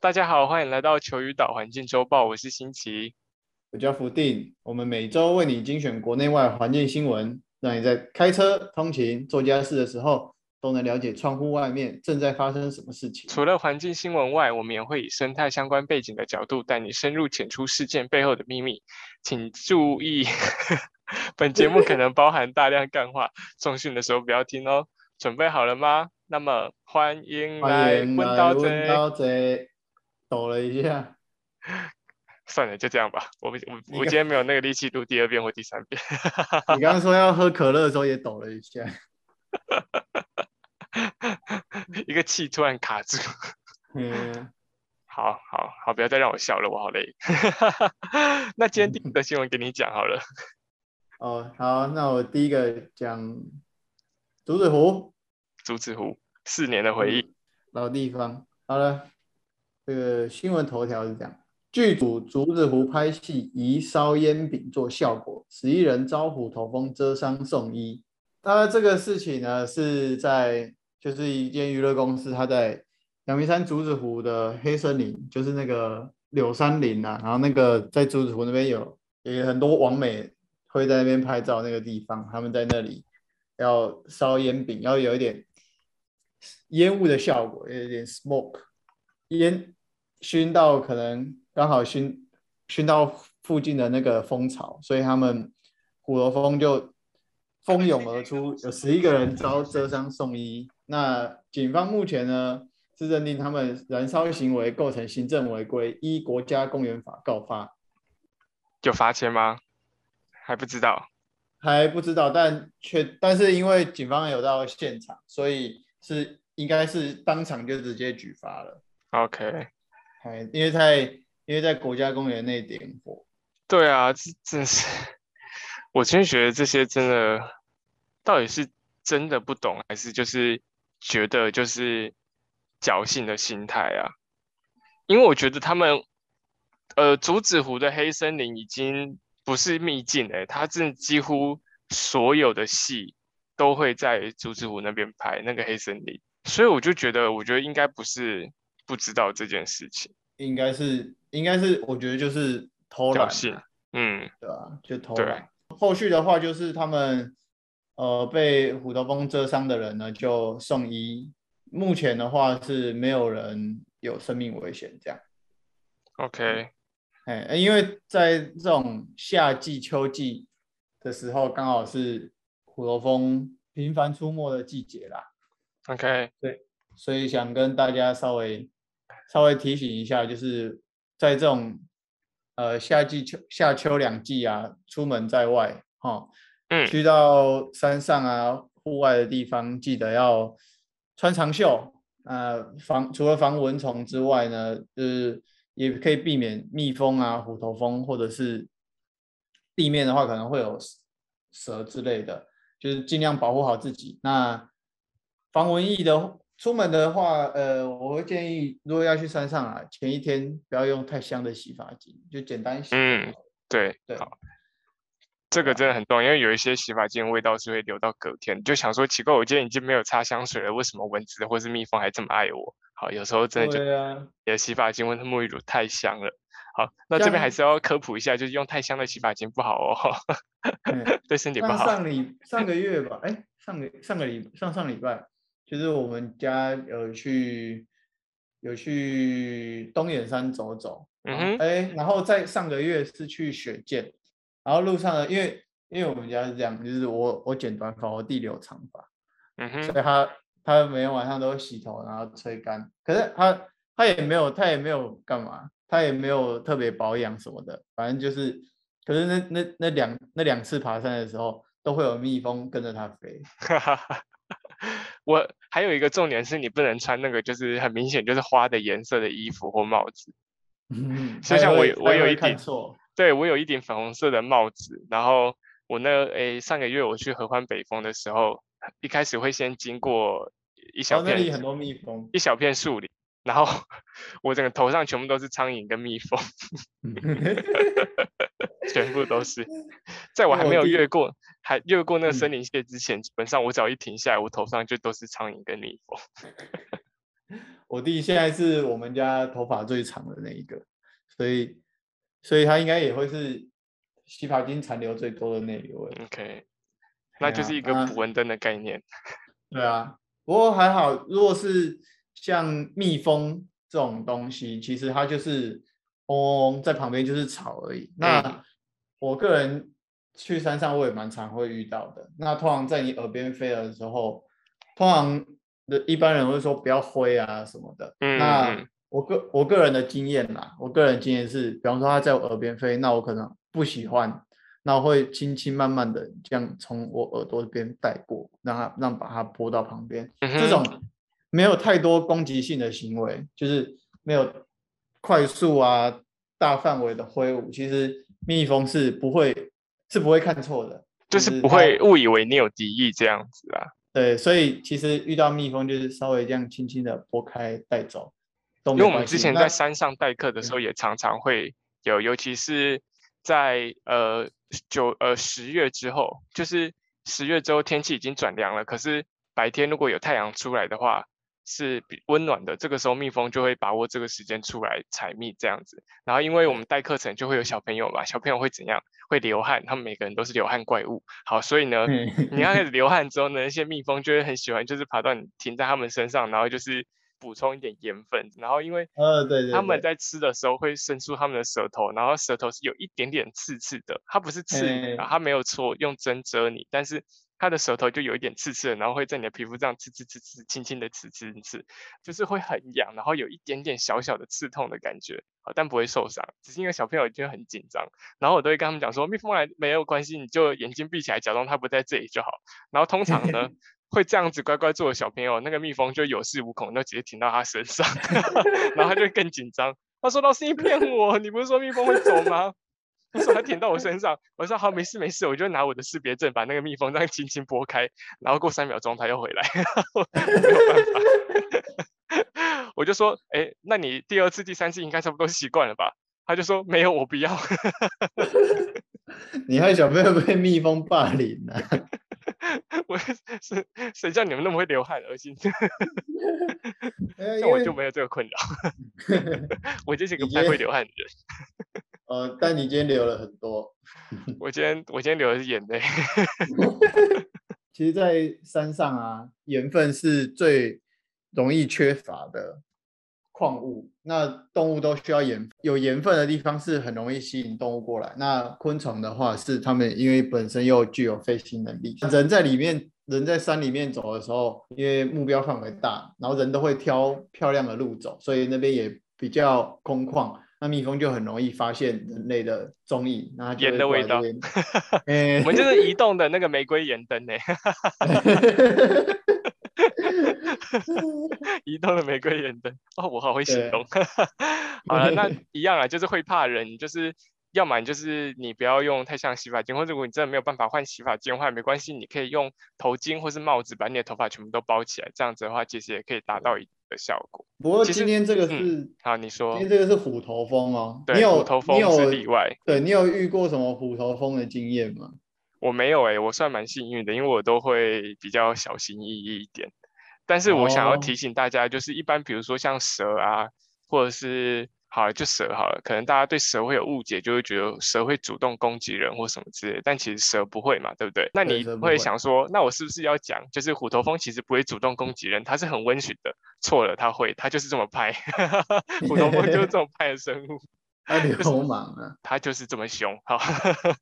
[0.00, 3.14] 大家好，欢迎来到球鱼岛环境周报，我是新奇。
[3.72, 13.28] 我叫福定，我们每周为你精选国内外环境新闻，让你在开车、通勤、做家事的时候都能了解窗户外面正在发生什么事情。
[13.28, 18.80] 除了环境新闻外，我们也会以生态相关背景的角度，带你深入浅出事件背后的秘密。
[19.24, 20.22] 请注意，
[21.36, 24.86] 本节目可能包含大量干话，送讯的时候不要听哦。
[25.18, 26.10] 准备好了吗？
[26.28, 28.54] 那么欢迎来问到
[29.10, 29.68] 这，
[30.28, 31.16] 抖了一下。
[32.46, 33.30] 算了，就这样吧。
[33.40, 36.00] 我我我今天没有那个力气读第二遍或第三遍。
[36.76, 38.84] 你刚刚说要喝可乐的时候也抖了一下，
[42.06, 43.18] 一个气突然卡住。
[43.94, 44.52] 嗯，
[45.04, 47.14] 好好好，不要再让我笑了，我好累。
[48.56, 50.20] 那今天第一个新闻给你讲好了。
[51.18, 53.36] 哦，好，那我第一个讲
[54.46, 55.14] 竹子湖。
[55.64, 57.34] 竹子湖四年的回忆，
[57.72, 58.46] 老地方。
[58.66, 59.10] 好了，
[59.88, 61.34] 这个新闻头条是这样。
[61.72, 68.02] 剧组竹子湖拍戏，疑烧烟饼做效果，十一人遭虎头蜂蛰伤送医。
[68.42, 72.84] 那这个事情呢，是在就是一间娱乐公司，他在
[73.24, 77.18] 阳明山竹子湖的黑森林，就是那个柳山林啊。
[77.22, 80.30] 然后那个在竹子湖那边有有很多网美
[80.66, 83.02] 会在那边拍照，那个地方他们在那里
[83.56, 85.46] 要烧烟饼，要有一点
[86.68, 88.60] 烟雾的效果，有一点 smoke
[89.28, 89.74] 烟
[90.20, 91.36] 熏到可能。
[91.54, 92.28] 刚好熏
[92.68, 93.06] 熏到
[93.42, 95.52] 附近的那个蜂巢，所以他们
[96.02, 96.94] 虎头蜂就
[97.64, 100.70] 蜂拥而出， 有十一个人遭蛰伤送医。
[100.86, 107.74] 那警方目前呢是认定他们燃烧行为构成行政违规，依国家公园法告发。
[108.82, 109.58] 有罚钱吗？
[110.46, 111.08] 还不知道，
[111.58, 118.80] 还不知道，但却但是因为警方有到现场，所以是应该是当场就直接举发了。
[119.10, 119.66] OK，
[120.52, 121.18] 因为在。
[121.48, 123.24] 因为在国家公园内点火，
[123.66, 124.86] 对啊，这真是，
[125.92, 127.40] 我真觉得这些真的，
[128.22, 128.68] 到底是
[129.02, 130.60] 真的不懂，还是就是
[131.00, 132.12] 觉得就是
[132.82, 134.12] 侥幸的心态啊？
[135.06, 136.04] 因为我觉得他们，
[136.96, 143.14] 呃，竹子湖的黑森林已经不是秘境哎，他真几乎所有的戏
[143.56, 148.52] 都会在竹子湖那边拍那个黑森林，所以我就觉得，我觉得应该不是
[148.84, 150.12] 不知道这件事情。
[150.38, 153.28] 应该是，应该是，我觉得就是偷懒，
[153.92, 154.78] 嗯，对吧？
[154.82, 155.48] 就偷懒。
[155.78, 157.36] 后续的话就是他们，
[157.96, 161.32] 呃，被虎头蜂蛰伤的人呢就送医。
[161.70, 165.20] 目前的话是没有人有生命危险，这样。
[166.16, 166.70] OK，
[167.26, 170.46] 哎，因为在这种夏季、秋季
[171.00, 172.32] 的时候，刚好是
[172.64, 175.22] 虎头蜂频繁出没的季节啦。
[175.88, 176.62] OK，对，
[176.94, 178.70] 所以想跟大家稍微。
[179.30, 180.80] 稍微提醒一下，就是
[181.18, 181.78] 在这种
[182.54, 186.26] 呃夏季、秋夏秋两季啊，出门在外哈，
[186.68, 190.56] 嗯，去到山上啊、户外的地方，记得要
[191.16, 191.92] 穿长袖
[192.24, 195.42] 啊，防除了防蚊虫之外呢，就是
[195.74, 198.66] 也可以避免蜜蜂啊、虎头蜂，或者是
[199.76, 200.78] 地面的话可能会有
[201.52, 202.46] 蛇之类的，
[202.80, 204.18] 就是尽量保护好自己。
[204.22, 204.70] 那
[205.52, 206.38] 防蚊液的。
[206.58, 212.96] 出门的话，呃，我会建议，如果要去山上啊，前一天不要用太香的洗发精，就简单洗。
[212.96, 213.32] 嗯，
[213.68, 214.18] 对对，
[215.48, 218.64] 这个真的很重要，因为有一些洗发精味道是会留到隔天。
[218.64, 222.74] 就想说奇怪，我今天已经没有擦香水了，为什么蚊子或是蜜蜂还这么爱我？
[222.94, 223.84] 好，有时候真的就
[224.44, 226.36] 你的洗发精或者沐浴乳太香了。
[226.74, 229.94] 好，那这边还是要科普一下，就是用太香的洗发精不好哦，
[231.28, 231.86] 对 身体不好。
[231.86, 235.24] 上礼上个月吧，哎，上个上个礼上上礼拜。
[235.68, 237.86] 就是我们家有去
[238.60, 244.10] 有去东眼山走走，嗯哼，哎，然后在上个月是去雪见，
[244.64, 249.04] 然后路上呢，因为因为我们家是这样，就是我我剪短发，我弟留长发，
[249.58, 250.26] 嗯哼，所以他
[250.64, 258.58] 他每天晚上都洗头，然后吹干，可是他他也没有他也没有干嘛，他也没有特别保养什么的，反正就是，
[259.04, 264.22] 可是那那那两那两次爬山的时候，都会有蜜蜂跟着他飞，哈哈哈。
[265.24, 270.32] 我还有一个重点是你不能穿那个就是很明显就是花的颜色的衣服或帽子，
[270.88, 272.56] 嗯，就像我我有一顶，
[273.14, 278.62] 对我有一顶粉红色的帽子，然后我那诶上个月我去合欢北峰的时候，
[279.00, 280.52] 一开始会先经过
[280.94, 283.10] 一小片很多蜜蜂，一小片树林，
[283.42, 283.66] 然后
[284.42, 286.38] 我整个头上全部都是苍蝇跟蜜蜂。
[288.92, 289.66] 全部都是，
[290.34, 296.18] 在我还没有越过，还越过那个森林线之前，基本上我只要一停下来，我头上就都是苍蝇跟蜜蜂。
[297.88, 300.82] 我弟现在是我们家头发最长的那一个，
[301.36, 301.80] 所以
[302.42, 303.66] 所以他应该也会是
[304.26, 306.12] 洗发精残留最多的那一位。
[306.24, 306.66] OK，
[307.40, 309.02] 那就是一个啊捕蚊灯的概念。
[309.70, 311.98] 对啊，不过还好，如果是
[312.34, 315.82] 像蜜蜂这种东西，其实它就是
[316.26, 318.12] 嗡嗡嗡在旁边就是吵而已。
[318.18, 318.64] 嗯那
[319.18, 319.90] 我个人
[320.34, 322.30] 去山上我也蛮常会遇到的。
[322.38, 324.44] 那通常在你耳边飞的时候，
[324.96, 325.44] 通常
[325.86, 328.14] 的一般人会说不要挥啊什么的。
[328.20, 334.42] 嗯那嗯我个我个人的经验啦，我个人经验是，比方说它在我耳边飞，那我可能不喜欢，
[334.82, 340.30] 那我会轻轻慢慢的这样从我耳朵这边带过，让它让把它拨到旁边。
[340.40, 340.84] 这种
[341.48, 344.52] 没有太多攻击性的行为，就是没有
[345.22, 346.20] 快速啊
[346.58, 349.54] 大范围的挥舞，其实蜜蜂是不会
[350.08, 353.84] 是不会看错的，就是不会误以为你有敌意这样子啊。
[354.14, 358.32] 对，所以其实遇到蜜蜂就是稍微这样轻轻的拨开带走，
[358.86, 358.96] 因。
[358.96, 361.74] 为我们之前在山上待客的时候，也常常会
[362.04, 363.02] 有，尤其是
[363.42, 364.48] 在呃
[364.88, 366.94] 九呃十月之后，就是
[367.26, 371.26] 十月之后天气已经转凉了，可是白天如果有太阳出来的话，
[371.68, 376.02] 是比温暖的，这个时候蜜蜂就会把握这个时间出来采蜜这样子。
[376.24, 379.02] 然后因为我们带课程就会有小朋友嘛，小朋友会怎样？
[379.28, 381.22] 会流汗，他们每个人都是流汗怪物。
[381.44, 387.06] 好，所以呢，嗯你刚开 始流汗之后呢，那些蜜蜂就会很喜欢，就是爬到你停在他们身上，然后就是
[387.38, 388.50] 补充一点盐分。
[388.56, 397.22] 然后因为呃，对对，它们在吃的时候会伸出他们的舌头，然后舌头是有一点点刺刺的，它不是刺它没有戳用针蛰你，但是
[397.58, 401.84] 它的舌头就有一点刺刺的，然后会在你的皮肤这样刺刺刺刺，轻轻的刺刺刺，
[402.22, 408.06] 就是会很痒，然后有一点点小小的刺痛的感觉，好，但不会受伤，只是因为小朋友就很紧张，
[408.38, 412.48] 然后我都会跟他们讲说，蜜蜂来没有关系，你就眼睛闭起来，假装它不在这里就好。
[412.90, 413.68] 然后通常呢，
[414.10, 418.06] 会这样子乖乖做的小朋友，那个蜜蜂就有恃无恐，就直接停到他身上，
[418.96, 419.96] 然后他就会更紧张。
[420.20, 422.72] 他说：“老师，你骗我，你不是说蜜蜂会走吗？”
[423.32, 428.08] 他说他舔到我身上， 我说好，没事没事，我就拿我的识别证把那个蜜蜂这样轻轻拨开，
[428.40, 429.62] 然后过三秒钟它又回来，
[430.14, 430.40] 我没
[430.70, 436.14] 有办法，我就说，哎，那你第二次、第三次应该差不多习惯了吧？
[436.46, 437.54] 他就说没有，我不要。
[439.68, 442.08] 你害小朋友被蜜蜂霸凌了、
[443.06, 443.36] 我是
[444.14, 445.54] 谁叫你们那么会流汗，恶心！
[447.36, 448.58] 呃像我就没有这个困扰，
[450.06, 451.28] 我就是一个不太会流汗的人。
[452.28, 453.94] 呃，但你今天流了很多。
[454.60, 456.00] 我今天我今天流的是眼泪。
[457.92, 461.00] 其实，在山上啊，盐分是最
[461.50, 462.80] 容易缺乏的
[463.50, 464.10] 矿物。
[464.22, 468.32] 那动物都需要盐，有盐分的地方是很容易吸引动物过来。
[468.36, 480.54] 那昆虫的话，是它们因为本身又具有飞行能力，人在里面，人在山里面走的时候，因为目标范围大，然后人都会挑漂亮的路走，所以那边也比较空旷。
[480.80, 487.54] 那蜜蜂就很容易发现人类的踪影，那盐的味道 我们就是移动的那个玫瑰盐灯呢，
[491.84, 492.96] 移动的玫瑰盐灯。
[493.16, 494.04] 哦，我好会形对容。
[495.08, 497.34] 好了，那一样啊，就是会怕人，就是
[497.72, 507.66] 要么你就是你不要用太像洗发精，或者如果你真的没有办法换洗发精的话，没关系，你可以用头巾或是帽子把你的头发全部都包起来，这样子的话其实也可以达到一定的效果。
[507.78, 511.22] 不过今天这个嗯是，好，你说今天这个是虎头蜂哦。
[511.26, 512.70] 你对，有虎头蜂是例外。
[512.84, 515.30] 对你有遇过什么虎头蜂的经验吗？
[515.80, 519.92] 我没有诶、我算蛮幸运的，因为我都会比较小心翼翼一点。
[520.44, 523.68] 但是我想要哦提醒大家，就是一般比如说像蛇啊，
[524.08, 531.50] 或者是好了就蛇好了，可能大家对蛇会有误解，就会觉得蛇会主动攻击人或什么之类，但其实蛇不会嘛，对不对？
[531.54, 536.54] 那你会想说，那我是不是要讲，就是虎头蜂其实不会主动攻击人，它是很温驯的？
[536.80, 538.32] 错了，它会，它就是这么拍，
[539.28, 540.80] 虎头蜂就是这么拍的生物。
[541.28, 542.32] 它流氓啊！
[542.42, 543.58] 它就是这么凶，好，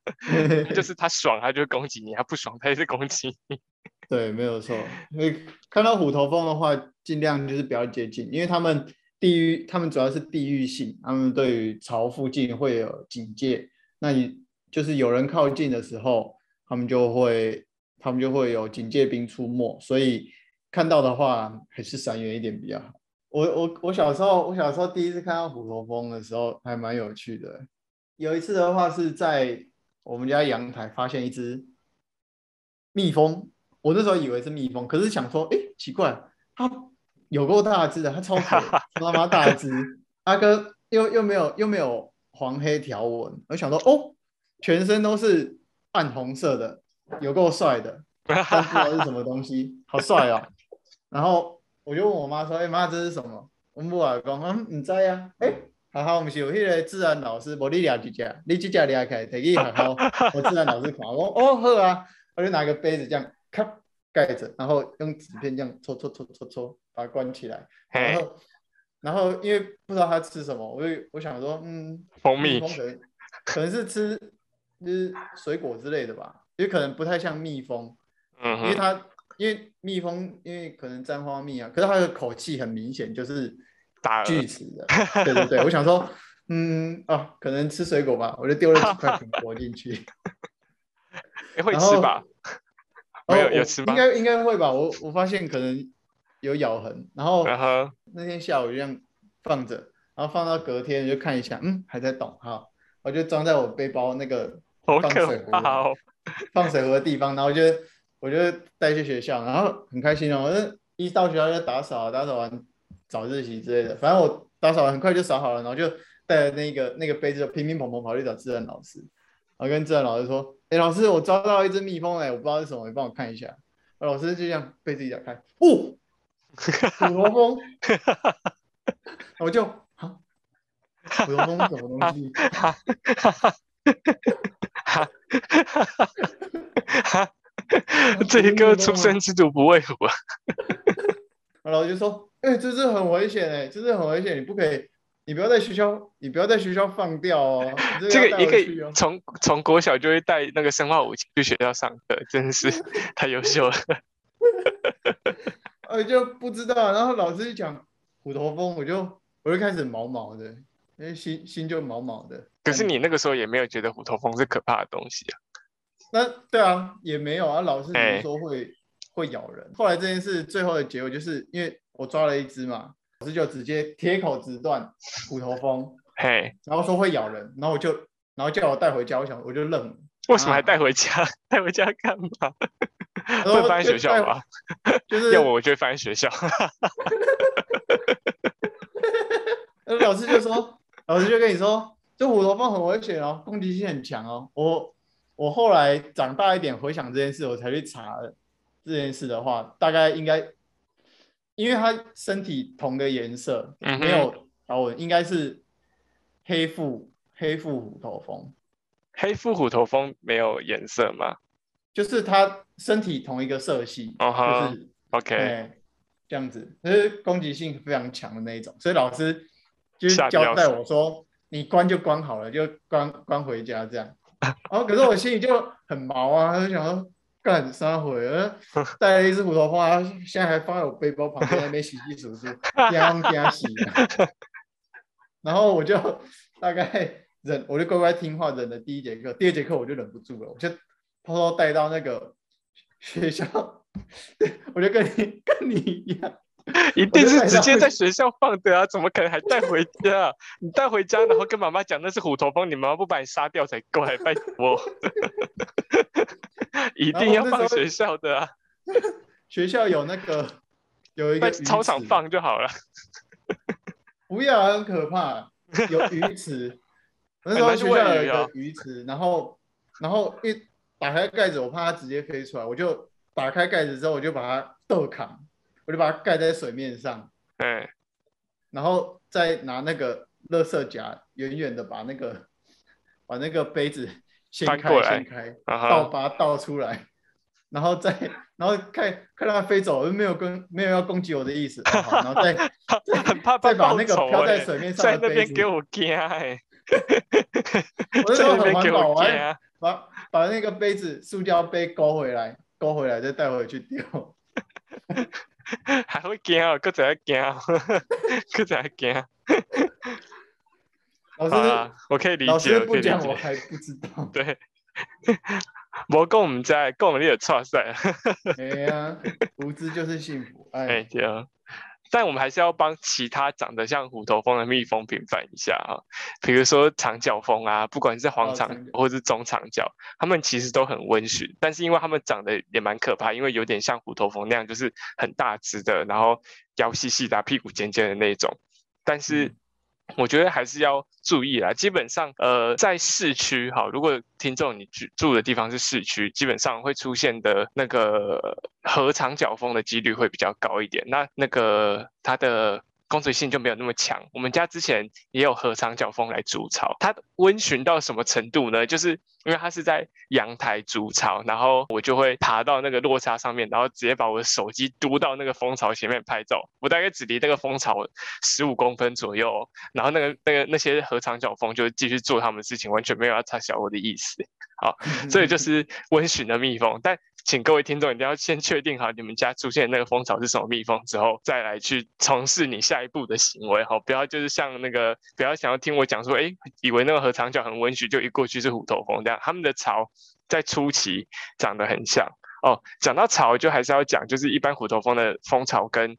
[0.75, 3.61] 就是它爽，它就攻击你；它不爽，它也是攻击你。
[4.09, 4.77] 对，没有错。
[5.13, 6.75] 因为看到虎头蜂的话，
[7.05, 13.69] 尽量就是不要接近，因为他们地域，他们主要是地域性，他们对于巢附近会有警戒。
[13.99, 17.67] 那你就是有人靠近的时候，他们就会，
[17.99, 20.29] 他们就会有警戒兵出没，所以
[20.71, 22.93] 看到的话还是闪远一点比较好。
[23.31, 27.67] 我我我小时候，我小时候第一次看到虎头蜂的时候，还蛮有趣的。
[28.17, 29.67] 有一次的话是在
[30.03, 31.65] 我们家阳台发现一只
[32.93, 33.51] 蜜蜂，
[33.83, 36.19] 我那时候以为是蜜蜂，可是想说，哎，奇怪，
[36.55, 36.71] 它
[37.29, 38.57] 有够大只的，他超肥，
[39.01, 39.71] 超他妈大只，
[40.25, 44.15] 阿哥又又没有又没有黄黑条纹，我想说，哦，
[44.61, 45.59] 全身都是
[45.93, 46.81] 暗红色的，
[47.21, 50.43] 有够帅的， 但不知道是什么东西，好帅哦。
[51.09, 55.55] 然后我就问我妈说：“哎、妈，这是什么？”我母也讲，嗯，唔知啊，诶、
[55.93, 59.97] 学校毋是有迄个自然老师，无你掠一只，你即只掠起来，摕去学校，
[60.35, 62.05] 我自然老师看，我哦好啊，
[62.37, 63.63] 我就拿个杯子这样，咔
[64.17, 68.37] 盖着，然后用纸片这样搓搓搓搓搓，把它关起来，然嘿，后
[69.03, 72.59] 然后因为不知道它吃什么，我就我想说，嗯，蜂蜜。
[72.59, 73.01] 蜂可能
[73.45, 74.19] 可能是吃
[74.81, 77.95] 就是水果之类的吧，也可能不太像蜜蜂，
[78.41, 79.07] 嗯哼，因为它
[79.37, 83.55] 因为蜜蜂因为可能沾花蜜啊，可是它的口气很明显就是
[84.01, 84.87] 大了锯齿的，
[85.27, 86.09] 对对对，我想说，
[86.49, 90.07] 嗯啊，可能吃水果吧，我就丢了几块苹果进去，
[91.57, 92.25] 诶会吃吧？
[93.27, 93.93] 没有吃吗？
[93.93, 95.93] 应该应该会吧，我我发现可能
[96.41, 97.91] 有咬痕，然后然后？
[98.15, 99.01] 那天下午就这样
[99.43, 99.75] 放着，
[100.15, 102.71] 然后放到隔天就看一下，嗯，还在动，好，
[103.03, 105.51] 我就装在我背包那个放水壶
[106.53, 107.63] 放水壶的地方，然后就
[108.21, 108.37] 我就
[108.79, 112.63] 带去学校，然后很开心哦，我就一到学校就打扫，打扫完
[113.09, 115.89] 早自习之类的，反正我打扫完很快就扫好了，然后就
[116.27, 118.99] 带着那个那个杯子就乒乒乓乓跑去找自然老师，
[119.59, 123.57] 然后跟自然老师说，哎，老师，我抓到一只蜜蜂哎，我不知道是什么，你帮我看一下。
[123.99, 125.97] 老师就这样被自己打开，哦，
[126.57, 127.59] 虎头蜂，
[129.39, 130.19] 我就啊，
[131.05, 132.31] 虎头蜂是什么东西？
[132.53, 132.77] 哈
[133.15, 133.51] 哈哈
[134.85, 135.09] 哈
[137.05, 137.31] 哈！
[138.29, 140.13] 这一个出生之犊不畏虎啊！
[141.63, 144.89] 然后就说，哎、这是很危险哎，这是很危险，你不可以，
[145.27, 147.75] 你不要在学校，你不要在学校放掉哦。
[148.01, 148.87] 你这个要带个一回去哦。
[148.87, 152.71] 个从从国小就会带那个生化武器去学校上课，真是
[153.17, 153.75] 太优秀了。
[155.89, 157.87] 呃，就不知道，然后老师一讲
[158.23, 160.45] 虎头蜂，我就我就开始毛毛的，
[160.97, 162.49] 因为心心就毛毛的。
[162.63, 165.39] 可是你那个时候也没有觉得虎头蜂是可怕的东西啊？
[166.13, 168.73] 那对啊，也没有啊，老师只哎是说会、
[169.13, 169.73] 会咬人。
[169.75, 174.93] 后来这件事最后的结果就是因为我抓了一只嘛，老师就直接铁口直断
[175.29, 177.91] 虎头蜂，嘿，然后说会咬人，然后我就
[178.35, 179.97] 然后叫我带回家，我想我就愣了。
[180.29, 181.25] 为什么还啊带回家？
[181.49, 182.29] 带回家干嘛？
[183.27, 184.43] 然不能放在后就带学校吗？
[185.09, 186.29] 就是要我我就会放在学校。
[189.85, 194.51] 呃老师就说，老师就跟你说，这虎头蜂很危险哦，攻击性很强哦。
[194.53, 194.95] 我
[195.37, 198.17] 我后来长大一点回想这件事，我才去查
[198.85, 200.41] 这件事的话，大概应该，
[201.57, 205.63] 因为它身体同个颜色，嗯没有条纹，应该是
[206.45, 208.55] 黑腹黑腹虎头蜂，
[209.13, 211.37] 黑腹虎头蜂没有颜色吗
[211.93, 215.79] 就是它身体同一个色系，就是？OK，哎，
[216.29, 219.49] 这样子，就是攻击性非常强的那一种，所以老师
[219.99, 224.15] 就是交代我说，你关就关好了，就关关回家这样。
[224.71, 227.11] 然后可是我心里就很毛啊，就想说
[227.47, 228.59] 干啥回了，
[228.99, 232.43] 带了一只虎头花，现在还放在我背包旁边还没洗洗簌簌，
[233.23, 233.67] 惊惊洗。
[235.43, 235.97] 然后我就
[236.61, 237.09] 大概
[237.43, 240.69] 忍，我就乖乖听话，忍了第一节课，第二节课我就忍不住了，我就
[241.23, 242.35] 偷偷带到那个
[242.99, 243.47] 学校，
[244.75, 246.37] 我就跟你跟你一样，
[246.97, 250.35] 一定是直接在学校放的啊，怎么可能还带回家？
[250.61, 254.77] 你带回家，然后跟妈妈讲那是虎头蜂，你妈妈不把你杀掉才怪，拜托！
[256.97, 258.49] 一定要放学校的啊，
[259.49, 260.47] 学校有那个
[261.15, 262.69] 有一个操场放就好了。
[264.29, 265.51] 不要，很可怕。
[265.91, 266.81] 有鱼池，
[267.45, 269.59] 我那时候学校有一个鱼池，然后
[270.01, 270.53] 然后一
[270.99, 275.46] 打开盖子，我怕它直接飞出来，我就打开盖子之后，我就把它逗扛，
[275.87, 277.89] 我就把它盖在水面上，哎，
[278.71, 282.47] 然后再拿那个垃圾夹，远远的把那个
[283.27, 284.09] 把那个杯子
[284.51, 287.07] 掀开掀开，倒把它倒出来，
[287.71, 288.11] 然后再
[288.57, 292.55] 然后看看它飞走，没有跟没有要攻击我的意思，然后再
[293.25, 296.59] 很怕再把那个飘在欸水面 上的杯子那边给我惊哎，
[298.25, 299.25] 我那时候很环保，我。
[299.79, 304.03] 把把那个杯子塑胶杯勾回来，勾回来再带回去丢。
[306.07, 307.37] 还会惊哦，搁在 惊，
[308.53, 309.25] 搁在惊。
[311.39, 313.43] 老好啦师，我可以理解，不讲，我解。
[313.43, 314.25] 还不知道。
[314.33, 314.59] 对，
[316.15, 317.95] 我讲唔知，讲你就错赛。
[318.57, 319.17] 哎呀，
[319.57, 320.69] 无知就是幸福。
[320.73, 321.47] 哎，哎，对啊。
[322.11, 326.01] 但我们还是要帮其他长得像虎头蜂的蜜蜂平反一下啊，
[326.41, 336.41] 比如说长角蜂啊，不管是黄长或是中长角，它们其实都很温驯，但是因为它们长得也蛮可怕，因为有点像虎头蜂那样，就是很大只的，然后
[336.77, 338.59] 腰细细的啊、屁股尖尖的那种，
[339.05, 339.55] 但是。
[340.17, 341.73] 我觉得还是要注意啦。
[341.73, 351.05] 基本上，呃，在市区，哈，如果听众你住住的地方是市区，基本上会出现的那个河长角风的几率会比较高一点。
[351.09, 354.27] 那那个它的攻击性就没有那么强。
[354.33, 358.87] 我们家之前也有河长角蜂来筑巢，它温驯到什么程度呢？
[358.87, 366.69] 就是因为它是在阳台筑巢，然后我就会爬到那个落差上面，然后直接把我的手机嘟到那个蜂巢前面拍照。
[366.81, 367.95] 我大概只离那个蜂巢
[368.43, 374.45] 十五公分左右，然后那个那个那些河长角蜂就继续做他们的事情，完全没有要插小我的意思。
[374.77, 374.97] 好，
[375.31, 377.19] 所以就是温驯的蜜蜂，但。
[377.47, 390.11] 请各位听众一定要先确定好你们家出现那个蜂巢是什么蜜蜂之后，再来去从事你下一步的行为哈，不要就是像那个不要想要听我讲说，哎，以为那个河长角很温煦，就一过去是虎头蜂这样，他们的巢
[390.49, 392.27] 在初期长得很像
[392.65, 392.83] 哦。
[393.01, 396.19] 讲到巢，就还是要讲，就是一般虎头蜂的蜂巢跟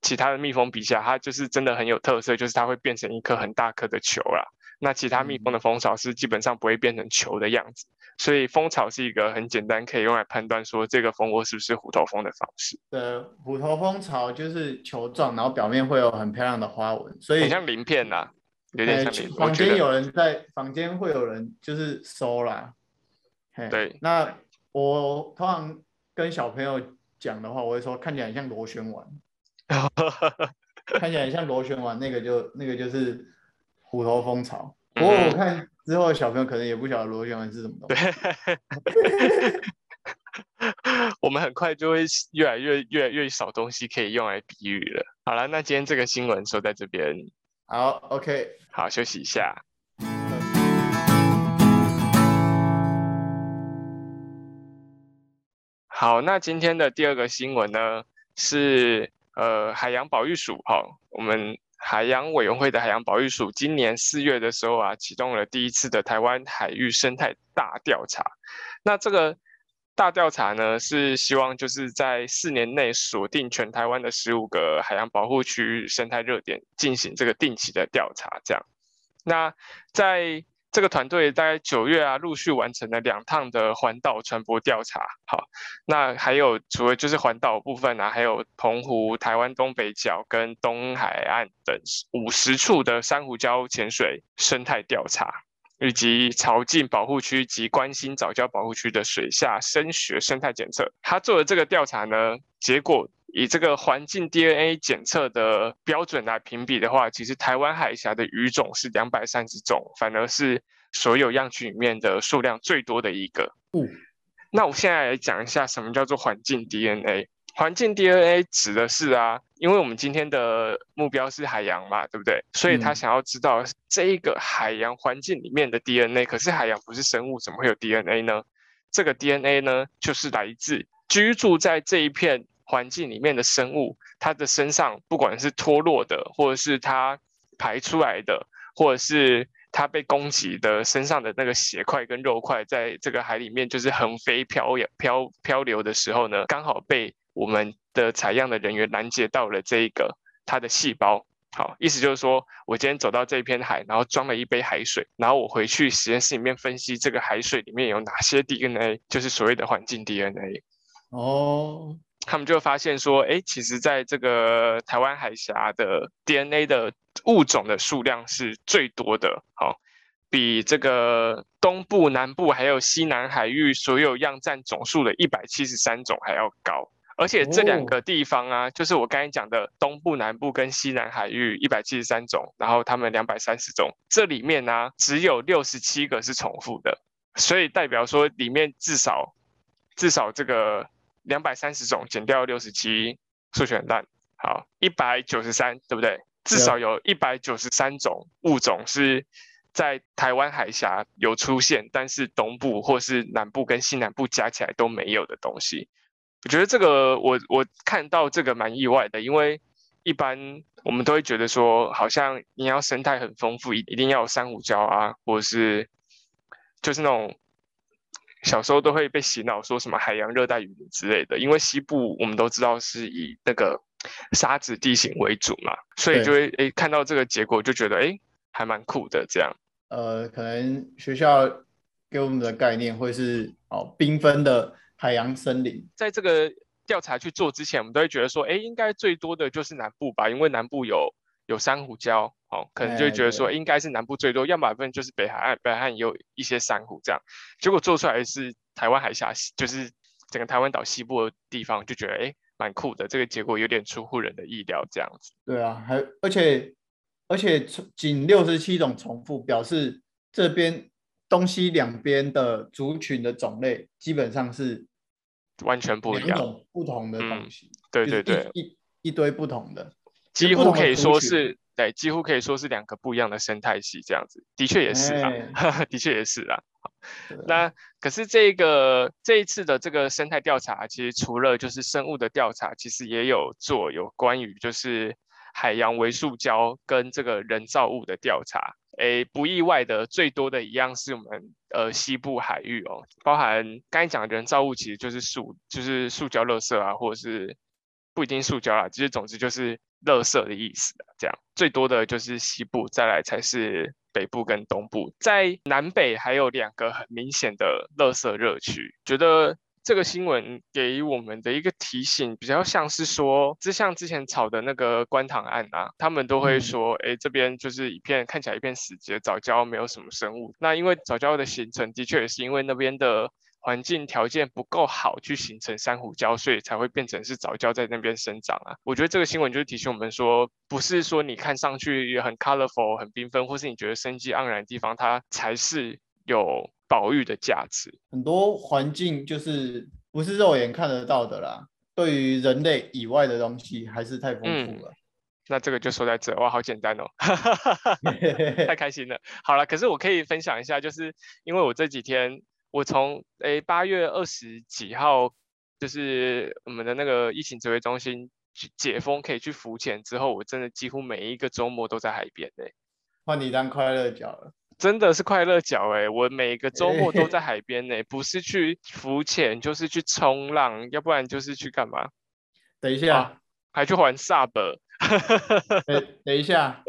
[0.00, 4.44] 其他的蜜蜂比下，它就是真的很有特色，就是它会变成一颗很大颗的球啦。
[4.78, 7.86] 那其他蜜蜂的蜂巢是基本上不会变成球的样子。
[8.16, 12.76] 所以蜂巢是一个很简单可以用来判断说这个蜂窝是不是虎头蜂的方式。
[12.90, 18.28] 对，虎头蜂巢就是球状，然后表面会有很漂亮的花纹，所以很像鳞片呐，
[18.72, 19.32] 有点像鳞。
[19.36, 22.72] 房间有人在房间会有人就是收啦。
[23.70, 24.36] 对，那
[24.72, 25.78] 我通常
[26.14, 26.80] 跟小朋友
[27.20, 29.06] 讲的话，我会说看起来像螺旋丸，
[30.86, 33.24] 看起来像螺旋丸，那个就那个就是
[33.90, 34.76] 虎头蜂巢。
[34.94, 35.68] 不过我看。
[35.88, 38.04] 之后小朋友可能也不晓得螺旋丸是什么东西。
[41.22, 45.02] 我们很快就会越来越越来越少东西可以用来比喻了。
[45.24, 47.16] 好了，那今天这个新闻说在这边。
[47.64, 49.64] 好，OK，好，休息一下。
[55.86, 58.02] 好，那今天的第二个新闻呢
[58.36, 61.56] 是呃海洋保育署哈，我们。
[61.80, 68.22] 海洋委员会的海洋保育署今年四月的时候啊，启动了第一次的台湾海域生态大调查。
[68.82, 69.36] 那这个
[69.94, 78.40] 大调查呢，是希望就是在四年内锁定全台湾的十五个海洋保护区生态热点，进行这个定期的调查。
[78.44, 78.66] 这样，
[79.24, 79.54] 那
[79.92, 85.00] 在这个团队大概九月啊，陆续完成了两趟的环岛船舶调查。
[85.26, 85.48] 好，
[85.86, 91.80] 那还有除了就是环岛部分啊，还有澎湖、台湾东北角跟东海岸等
[92.12, 95.42] 五十处的珊瑚礁潜水生态调查，
[95.80, 100.92] 以及潮境保护区及关心早教保护区的水下声学生态检测。
[101.02, 103.08] 他做的这个调查呢，结果。
[103.30, 110.62] 以这个环境 DNA 检测的标准来评比的话，其实台湾海峡的鱼种是两百三十种，反而是
[110.92, 113.54] 所有样区里面的数量最多的一个。
[113.72, 113.86] 嗯，
[114.50, 117.28] 那我现在来讲一下什么叫做环境 DNA。
[117.58, 122.40] 环境 DNA 指的是啊，因为我们今天的目标是海洋嘛，对不对？
[122.52, 126.24] 所以他想要知道这一个海洋环境里面的 DNA。
[126.24, 128.44] 可是海洋不是生物，怎么会有 DNA 呢？
[128.92, 132.44] 这个 DNA 呢，就是来自居住在这一片。
[132.70, 137.18] 环境里面的生物，它的身上不管是脱落的，或者是它
[137.56, 151.24] 排出来的，或者是它被攻击的身上的那个血块跟肉块，在这个海里面就是横飞漂漂漂流的时候呢，刚好被我们的采样的人员拦截到了这一个它的细胞。
[151.56, 160.62] 好，意思就是说我今天走到这一片海，然后装了一杯海水，然后我回去实验室里面分析这个海水里面有哪些 DNA，就是所谓的环境 DNA。
[161.10, 161.96] 哦。
[162.26, 166.92] 他们就发现说，哎，其实在这个台湾海峡的 DNA 的
[167.24, 169.80] 物种的数量是最多的，好，
[170.28, 176.90] 比这个东部、南部还有西南海域所有样占总数的一百七十三种还要高。
[177.18, 186.98] 而且这两个地方啊，就是我刚才讲的东部、南部跟西南海域一百七十三种，然后他们两百三十种，这里面呢只有六十七个是重复的，
[187.34, 189.34] 所以代表说里面至少
[189.94, 190.88] 至少这个。
[191.24, 193.18] 两百三十种减掉六十七，
[193.52, 194.06] 数学很烂。
[194.36, 196.18] 好，一百九十三，对不对？
[196.44, 199.26] 至少有一百九十三种物种是
[199.74, 205.90] 在台湾海峡有出现，但是东部或是南部跟西南部加起来都没有的东西。
[206.44, 209.60] 我觉得这个，我我看到这个蛮意外的，因为
[210.02, 215.88] 一般我们都会觉得说，好像你要生态很丰富，一一定要有珊瑚礁啊，或者是
[216.82, 217.34] 就是那种。
[218.44, 223.82] 小时候都会被洗脑说什么海洋热带雨林之类的，因为西部我们都知道是以那个
[224.30, 228.20] 沙子地形为主嘛，所以就会诶看到这个结果就觉得诶
[228.52, 229.52] 还蛮酷的这样。
[229.88, 231.50] 呃，可能学校
[232.08, 235.88] 给我们的概念会是哦缤纷的海洋森林。
[235.96, 236.52] 在这个
[236.86, 241.14] 调查去做之前，我们都会觉得说，诶应该最多的就是南部吧，因为南部有
[241.46, 242.32] 有珊瑚礁。
[242.50, 247.20] 哦，可能就会觉得说应该是南部最多，要么分就是北海岸，北海岸也有一些珊瑚这样。
[247.60, 249.90] 结果做出来是台湾海峡，就是
[250.30, 255.34] 整个台湾岛西部的地方，就觉得哎，蛮酷的，这个结果有点出乎人的意料，这样子。
[255.44, 256.74] 对啊，还而且
[257.26, 260.00] 而且仅六十七种重复，表示
[260.32, 260.88] 这边
[261.28, 264.86] 东西两边的族群的种类基本上是
[265.64, 267.70] 完全不一样，不同的东西。
[267.90, 269.92] 对对对，一一堆不同的，
[270.32, 271.58] 几乎可以说是。
[271.78, 275.30] 对，几乎可以说是两个不一样的生态系，这样子，的确也是啊，
[275.88, 276.60] 的确也是啊。
[277.46, 285.16] 那可是这个这一次的这个生态调查，其实除了就是生物的调查，其实也有做有关于就是
[285.60, 288.74] 海洋微塑胶跟这个人造物的调查。
[288.98, 291.42] 诶，不意外的，最多的一样是我们
[291.74, 297.56] 呃西部海域哦，包含刚才讲的人造物，其实就是塑就是塑胶垃圾啊，或者是
[298.14, 299.78] 不一定塑胶啦，其实总之就是。
[300.06, 308.94] 垃圾的意思，这样最多的就是西部，再来才是北部跟东部，在南北还有两个很明显的垃圾热区。
[309.04, 320.52] 觉得这个新闻给我们的一个提醒，比较像是说，就像之前炒的那个观塘案啊，他们都会说，哎，这边就是一片看起来一片死结，早教没有什么生物。
[320.60, 323.30] 那因为早教的形成，的确也是因为那边的。
[323.60, 328.76] 环境条件不够好，去形成珊瑚礁，所以才会变成是藻礁在那边生长啊。
[328.84, 335.98] 我觉得这个新闻就是提醒我们说，不是说你看上去也很 colorful、很缤纷，或是你觉得生机盎然的地方，它才是
[336.28, 337.98] 有保育的价值。
[338.12, 344.92] 很多环境就是不是肉眼看得到的啦，对于人类以外的东西还是太丰富了。
[345.48, 347.06] 那这个就说在这，哇，好简单哦，
[348.68, 349.18] 太开心了。
[349.42, 352.40] 好了，可是我可以分享一下，就是因为我这几天。
[352.70, 355.32] 我从诶八月二十几号，
[355.80, 358.30] 就是我们的那个疫情指挥中心
[358.76, 362.74] 解封，可以去浮潜之后，我真的几乎每一个周末都在海边诶。
[363.24, 372.08] 换你当快乐角了，真的是快乐角诶，我每个周末都在海边呢，不是去浮潜，就是去冲浪，要不然就是去干嘛？
[372.80, 373.40] 等一下，
[373.72, 374.50] 还去玩 sub。
[375.86, 376.84] 等等一下，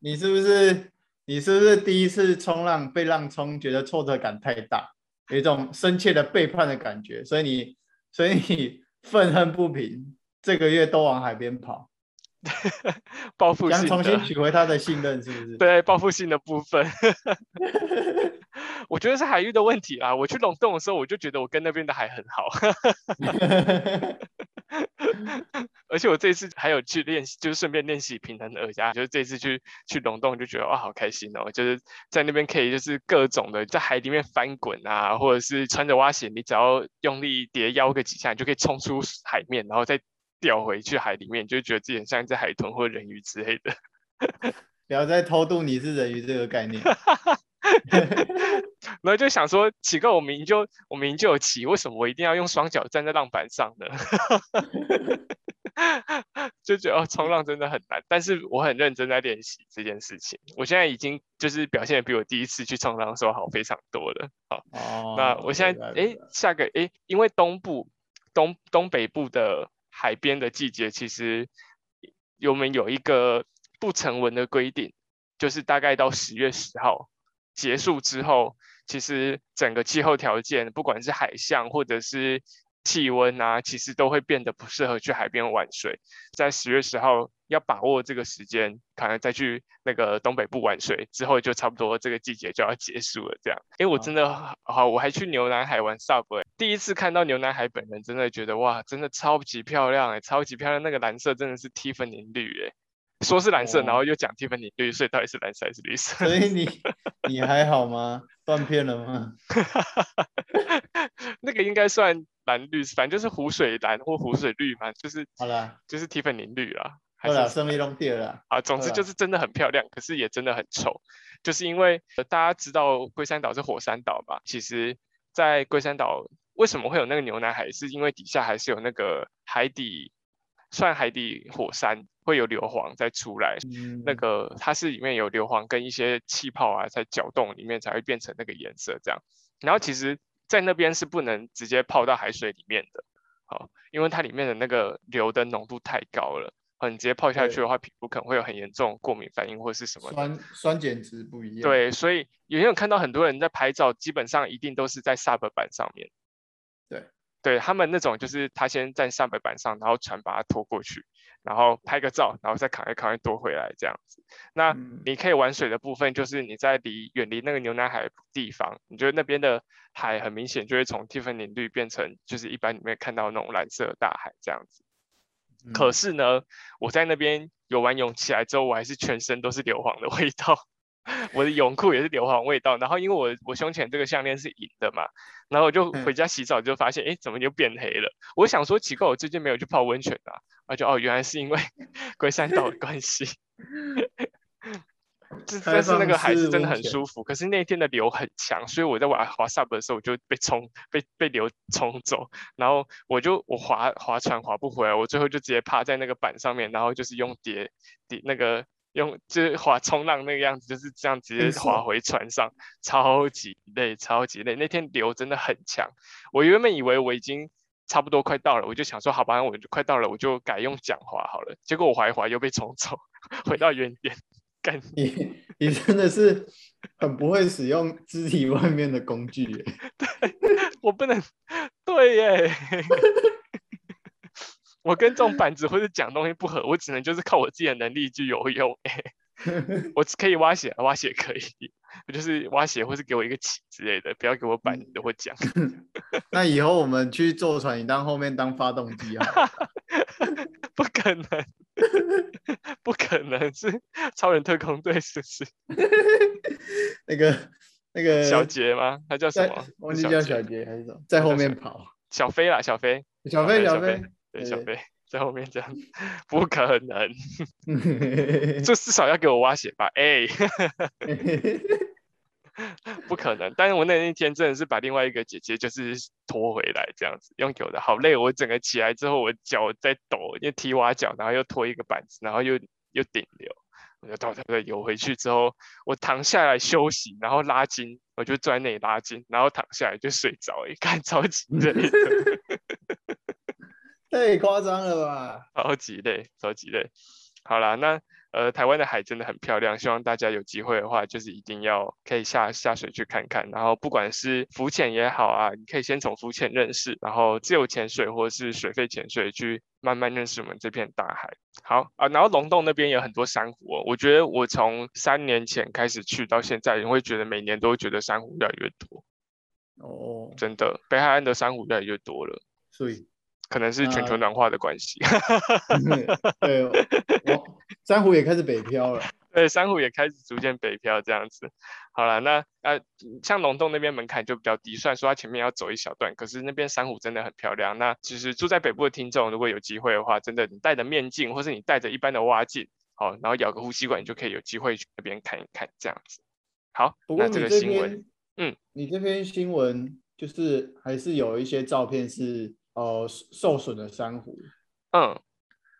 [0.00, 0.92] 你是不是
[1.24, 4.90] 你是不是第一次冲浪被浪冲，觉得挫折感太大？
[5.30, 7.76] 有一种深切的背叛的感觉，所以你，
[8.12, 11.90] 所以你 愤恨不平，这个月都往海边跑，
[13.36, 15.56] 报复性想重新取回他的信任，是不是？
[15.58, 16.86] 对，报复性的部分，
[18.88, 20.14] 我觉得是海域的问题啦。
[20.14, 22.48] 我去龙洞的时候，我就觉得我跟那边的海很好。
[25.88, 28.92] 而且我这次还有去练习，就是顺便练习平衡耳压。
[28.92, 31.52] 就是这次去去龙洞，就觉得哇，好开心哦！
[31.52, 31.80] 就是
[32.10, 40.00] 在那边可以就是各种的在海里面翻滚啊，或者是穿着蛙鞋，你只要用力叠腰个几下，你就可以冲出海面，然后再
[40.44, 43.74] 掉回去海里面，就觉得自己很像一只海豚或人鱼之类的。
[44.86, 46.82] 不要再偷渡你是人鱼这个概念。
[49.00, 53.86] 然后就想说，奇怪，我明明就我明明就有骑，为什么我一定要用双脚站在浪板上呢？
[56.62, 60.38] 就觉得哦，冲浪真的很难，但是我很认真在练习这件事情。
[60.56, 64.28] 我现在已经就是表现的比我第一次去冲浪的时候好非常多了。
[64.48, 64.62] 好，
[65.16, 67.88] 那我现在哎，下个哎，因为东部
[68.34, 71.48] 东东北部的海边的季节，其实
[72.48, 73.46] 我们有一个
[73.78, 74.92] 不成文的规定，
[75.38, 77.08] 就是大概到十月十号。
[77.54, 82.42] 结束之后，其实整个气候条件，不管是海象或者是
[82.84, 85.98] 气温啊，其实都会变得不适合去海边玩水。
[86.36, 93.36] 在十月十号要把握这个时间，可能再去那个东北部玩水，之后就差不多这个季节就要结束了。
[93.42, 102.72] 这样，哎，我真的好，我还去牛南海玩 SUP，第一次看到牛南海本人，真的觉得哇，真的超级漂亮哎，超级漂亮，那个蓝色真的是 Tiffany 绿哎。
[103.20, 106.26] 说是蓝色，然后又讲 Tiffany 绿，所以到底是蓝色还是绿色？
[106.26, 106.68] 所以你
[107.30, 108.20] 你还好吗？
[108.44, 109.32] 断片了吗？
[111.40, 116.98] 那个应该算蓝绿，反正就是湖水蓝或湖水绿嘛，就是好了，就是 Tiffany 绿啦。
[117.16, 118.42] 好了，生命中掉了。
[118.48, 121.00] 啊，总之就是真的很漂亮，可是也真的很丑，
[121.42, 124.40] 就是因为大家知道龟山岛是火山岛嘛？
[124.44, 124.96] 其实，
[125.32, 127.70] 在龟山岛为什么会有那个牛奶海？
[127.70, 130.12] 是因为底下还是有那个海底。
[130.70, 133.58] 算海底火山会有硫磺再出来，
[134.04, 139.22] 那个它是里面有硫磺跟一些气泡啊在搅动里面才会变成那个颜色这样。
[139.60, 143.04] 然后其实，在那边是不能直接泡到海水里面的，
[143.46, 146.52] 好，因为它里面的那个硫的浓度太高了，
[146.90, 150.10] 你直接泡下去的话，皮肤可能会有很严重过敏反应或是什么。
[150.12, 151.62] 酸酸碱值不一样。
[151.62, 156.10] 对，所以有没有看到很多人在拍照，基本上一定都是在 SUP 板上面。
[156.88, 157.08] 对。
[157.42, 161.04] 对他们那种，就是他先站上北板上，然后船把它拖过去，
[161.44, 164.24] 然后拍个照，然后再扛一扛，拖回来这样子。
[164.54, 174.84] 那你可以玩水的部分，就是你在离远离那个牛奶海地方，你觉得那边的海很明显就会从蒂芬尼绿变成就是一般里面看到那种蓝色大海这样子。
[175.72, 176.42] 可嗯是呢，
[176.80, 180.58] 我在那边游完泳起来之后，我还是全身都是硫磺的味道，
[181.32, 182.76] 我的泳裤也是硫磺味道。
[182.76, 185.04] 然后因为我我胸前这个项链是银的嘛，
[185.48, 188.12] 然后我就回嗯家洗澡就发现，哎，怎么就变黑了？
[188.36, 191.58] 我想说奇怪，我最近没有去泡温泉啊，啊就哦，原来是因为
[192.18, 193.26] 龟山岛的关系。
[195.46, 207.72] 这但是那个海是真的很舒服，可是那天的流很强，所以我在玩滑 sub 的时候我就被冲被被流冲走，然后我就我划划船划不回来，我最后就直接趴在那个板上面，然后就是用叠
[208.06, 208.64] 叠那个
[208.94, 214.56] 用就是划冲浪那个样子，就是这样直接划回船上，超级累，超级累。
[214.56, 215.90] 那天流真的很强，
[216.32, 217.50] 我原本以为我已经
[217.86, 221.56] 差不多快到了，我就想说好吧，我就快到了，我就改用桨划好了。
[221.64, 222.98] 结果我划一划又被冲走，
[223.44, 224.16] 回到原点，
[224.62, 226.46] 干你你真的是
[226.96, 229.64] 很不会使用肢体外面的工具耶，
[230.80, 231.20] 我不能，
[231.84, 232.50] 对耶，
[234.84, 238.78] 我跟这种板子或者讲东西不合，我只能就是靠我自己的能力去游泳。
[239.96, 241.72] 我只可以挖血，挖血可以，
[242.06, 245.34] 我就是挖血或是给我一个旗之类的，不要给我板子或讲。
[246.30, 249.26] 那以后我们去坐船，你当后面当发动机啊？
[250.76, 251.26] 不可能，
[252.84, 253.80] 不可能是
[254.16, 255.44] 超人特工队是不是？
[257.06, 257.36] 那个
[257.92, 259.00] 那个小杰吗？
[259.08, 259.66] 他叫什在么？
[259.78, 261.84] 忘记叫小杰还是什么，在后面跑。
[262.10, 264.00] 小飞啦，小飞，小飞，小小飞，
[264.34, 265.76] 对，小对飞在后面这样，
[266.28, 267.08] 不可能，
[268.64, 269.86] 就至少要给我挖血吧？
[269.94, 270.26] 哎、
[273.08, 273.52] 不可能！
[273.56, 275.94] 但是我那一天真的是把另外一个姐姐就是
[276.26, 282.54] 拖回来这样子，用游的好累，我整个起来之后，我脚在抖，因为踢蛙脚，然后又拖一个板子，然后又
[282.92, 283.50] 又顶流，
[284.00, 291.80] 我就到对对游回去之后，我躺下来休息，然后拉筋，我就坐在那里拉筋，然后躺下来就睡着，一看超级累的，
[294.14, 295.40] 太夸张了吧？
[295.56, 296.88] 超级累，超级累。
[297.42, 298.00] 好啦，那
[298.30, 303.50] 呃，台湾的海真的很漂亮，希望大家有机会的话，就是一定要可以下下水去看看。
[303.50, 311.36] 然后不管是浮潜也好啊，你可以先从浮潜认识，然后自由潜水或者是水肺潜水去慢慢认识我们这片大海。
[311.64, 319.04] 好啊，然后龙洞那边有很多珊瑚哦，我觉得我从三年前开始去到现在，你会觉得每年都会觉得珊瑚越来越多，
[319.84, 322.40] 哦，真的，北海岸的珊瑚越来越多了。
[322.70, 323.06] 所以
[323.54, 324.98] 可能是全球暖化的关系，
[326.42, 329.00] 对，我珊瑚也开始北漂了。
[329.30, 331.48] 对，珊瑚也开始逐渐北漂这样子。
[331.92, 332.80] 好了，那呃，
[333.22, 337.78] 像龙洞那边门槛就比较低，虽然说它前面要走一小段，可是那边珊瑚真的很漂亮。
[337.78, 346.20] 那其实住在北部的听众，如果有机会的话，真的你戴着面镜，或是你戴着一般的蛙镜，好，然后咬个呼吸管，你就可以有机会去那边看一看这样子。
[346.72, 348.04] 好，那这不过你这个新闻，篇，
[348.36, 354.36] 嗯，你这篇新闻就是还是有一些照片是呃受损的珊瑚，
[354.92, 355.18] 嗯，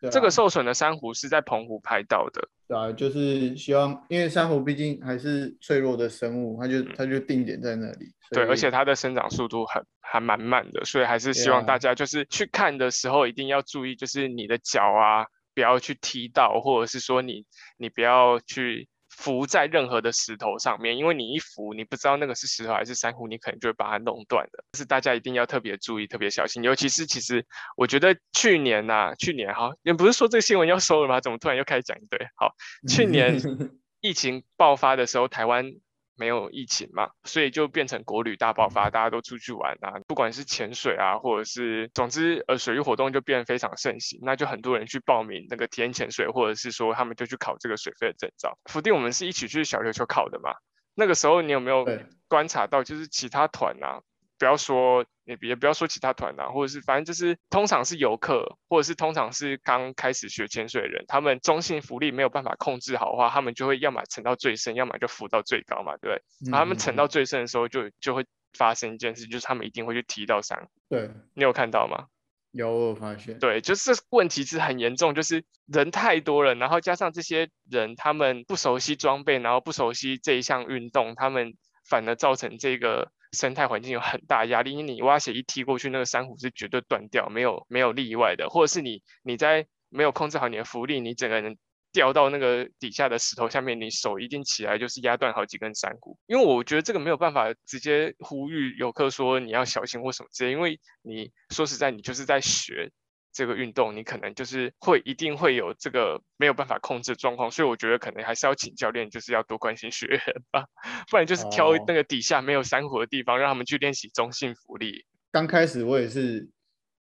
[0.00, 8.06] 对啊这个受损的珊瑚是在澎湖拍到的，对啊，就是希望，因为珊瑚毕竟还是脆弱的生物，它就它就定点在那里。
[8.28, 17.44] 所对，而且它的生长速度很还蛮慢的，所以还是希望大啊家就是去看的时候一定要注意，就是你的脚啊不要去踢到，或者是说你
[17.76, 24.64] 你不要去浮在任何的石头上面，因为你一浮，你不知道那个是石头还是珊瑚，你可能就会把它弄断的。
[24.76, 27.44] 是大家一定要特别注意、特别小心，尤其是其实
[27.76, 31.20] 我觉得去年呐、去年哈，也不是说这个新闻要收了吗？
[31.20, 32.18] 怎么突然又开始讲一堆？
[32.36, 32.54] 好，
[32.88, 33.38] 去年
[34.00, 35.72] 疫情爆发的时候，台湾
[36.16, 48.56] 没有疫情嘛，所以就变成国旅大爆发，大家都出去玩啊，不管是潜水啊，或者是总之呃水域活动就变得非常盛行，那就很多人去报名那个体验潜水，或者是说他们就去考这个水肺的证照。
[48.70, 50.54] 福定我们是一起去小琉球考的嘛，
[50.94, 52.06] 那个时候你有没有对。
[52.26, 54.00] 观察到，就是其他团啊，
[54.38, 66.50] 不要说也也不要说其他团啊，或者是反正就是通常是游客，或者是通常是刚开始学潜水的人，他们中性浮力没有办法控制好的话，他们就会要么沉到最深，要么就浮到最高嘛，对不对？
[66.50, 70.68] 然后他们沉到嗯最深的时候就，就会发生一件事，就是他们一定会去踢到珊瑚。
[70.88, 72.06] 对，你有看到吗？
[72.52, 84.70] 有我有发现，对，就是这问题是很严重，就是人太多了，然后加上这些人他们不熟悉装备，然后不熟悉这一项运动，他们反而造成这个生态环境有很大压力。
[84.70, 91.58] 因为你挖鞋一踢过去，那个珊瑚是绝对断掉，没有没有例外的，或者是你你在没有控制好你的浮力，你整个人
[91.92, 96.18] 掉到那个底下的石头下面，你手一定起来就是压断好几根珊瑚。
[96.26, 102.90] 因为我觉得这个没有办法直接呼吁游客说你要小心或什么之类，因为你说实在，你就是在学
[103.34, 110.20] 这个运动，你可能就是会一定会有这个没有办法控制的状况，所以我觉得可能还是要请教练，就是要多关心学员
[110.52, 110.66] 吧，
[111.10, 115.04] 不然就是挑哦那个底下没有珊瑚的地方，让他们去练习中性浮力。
[115.32, 116.48] 刚开始我也是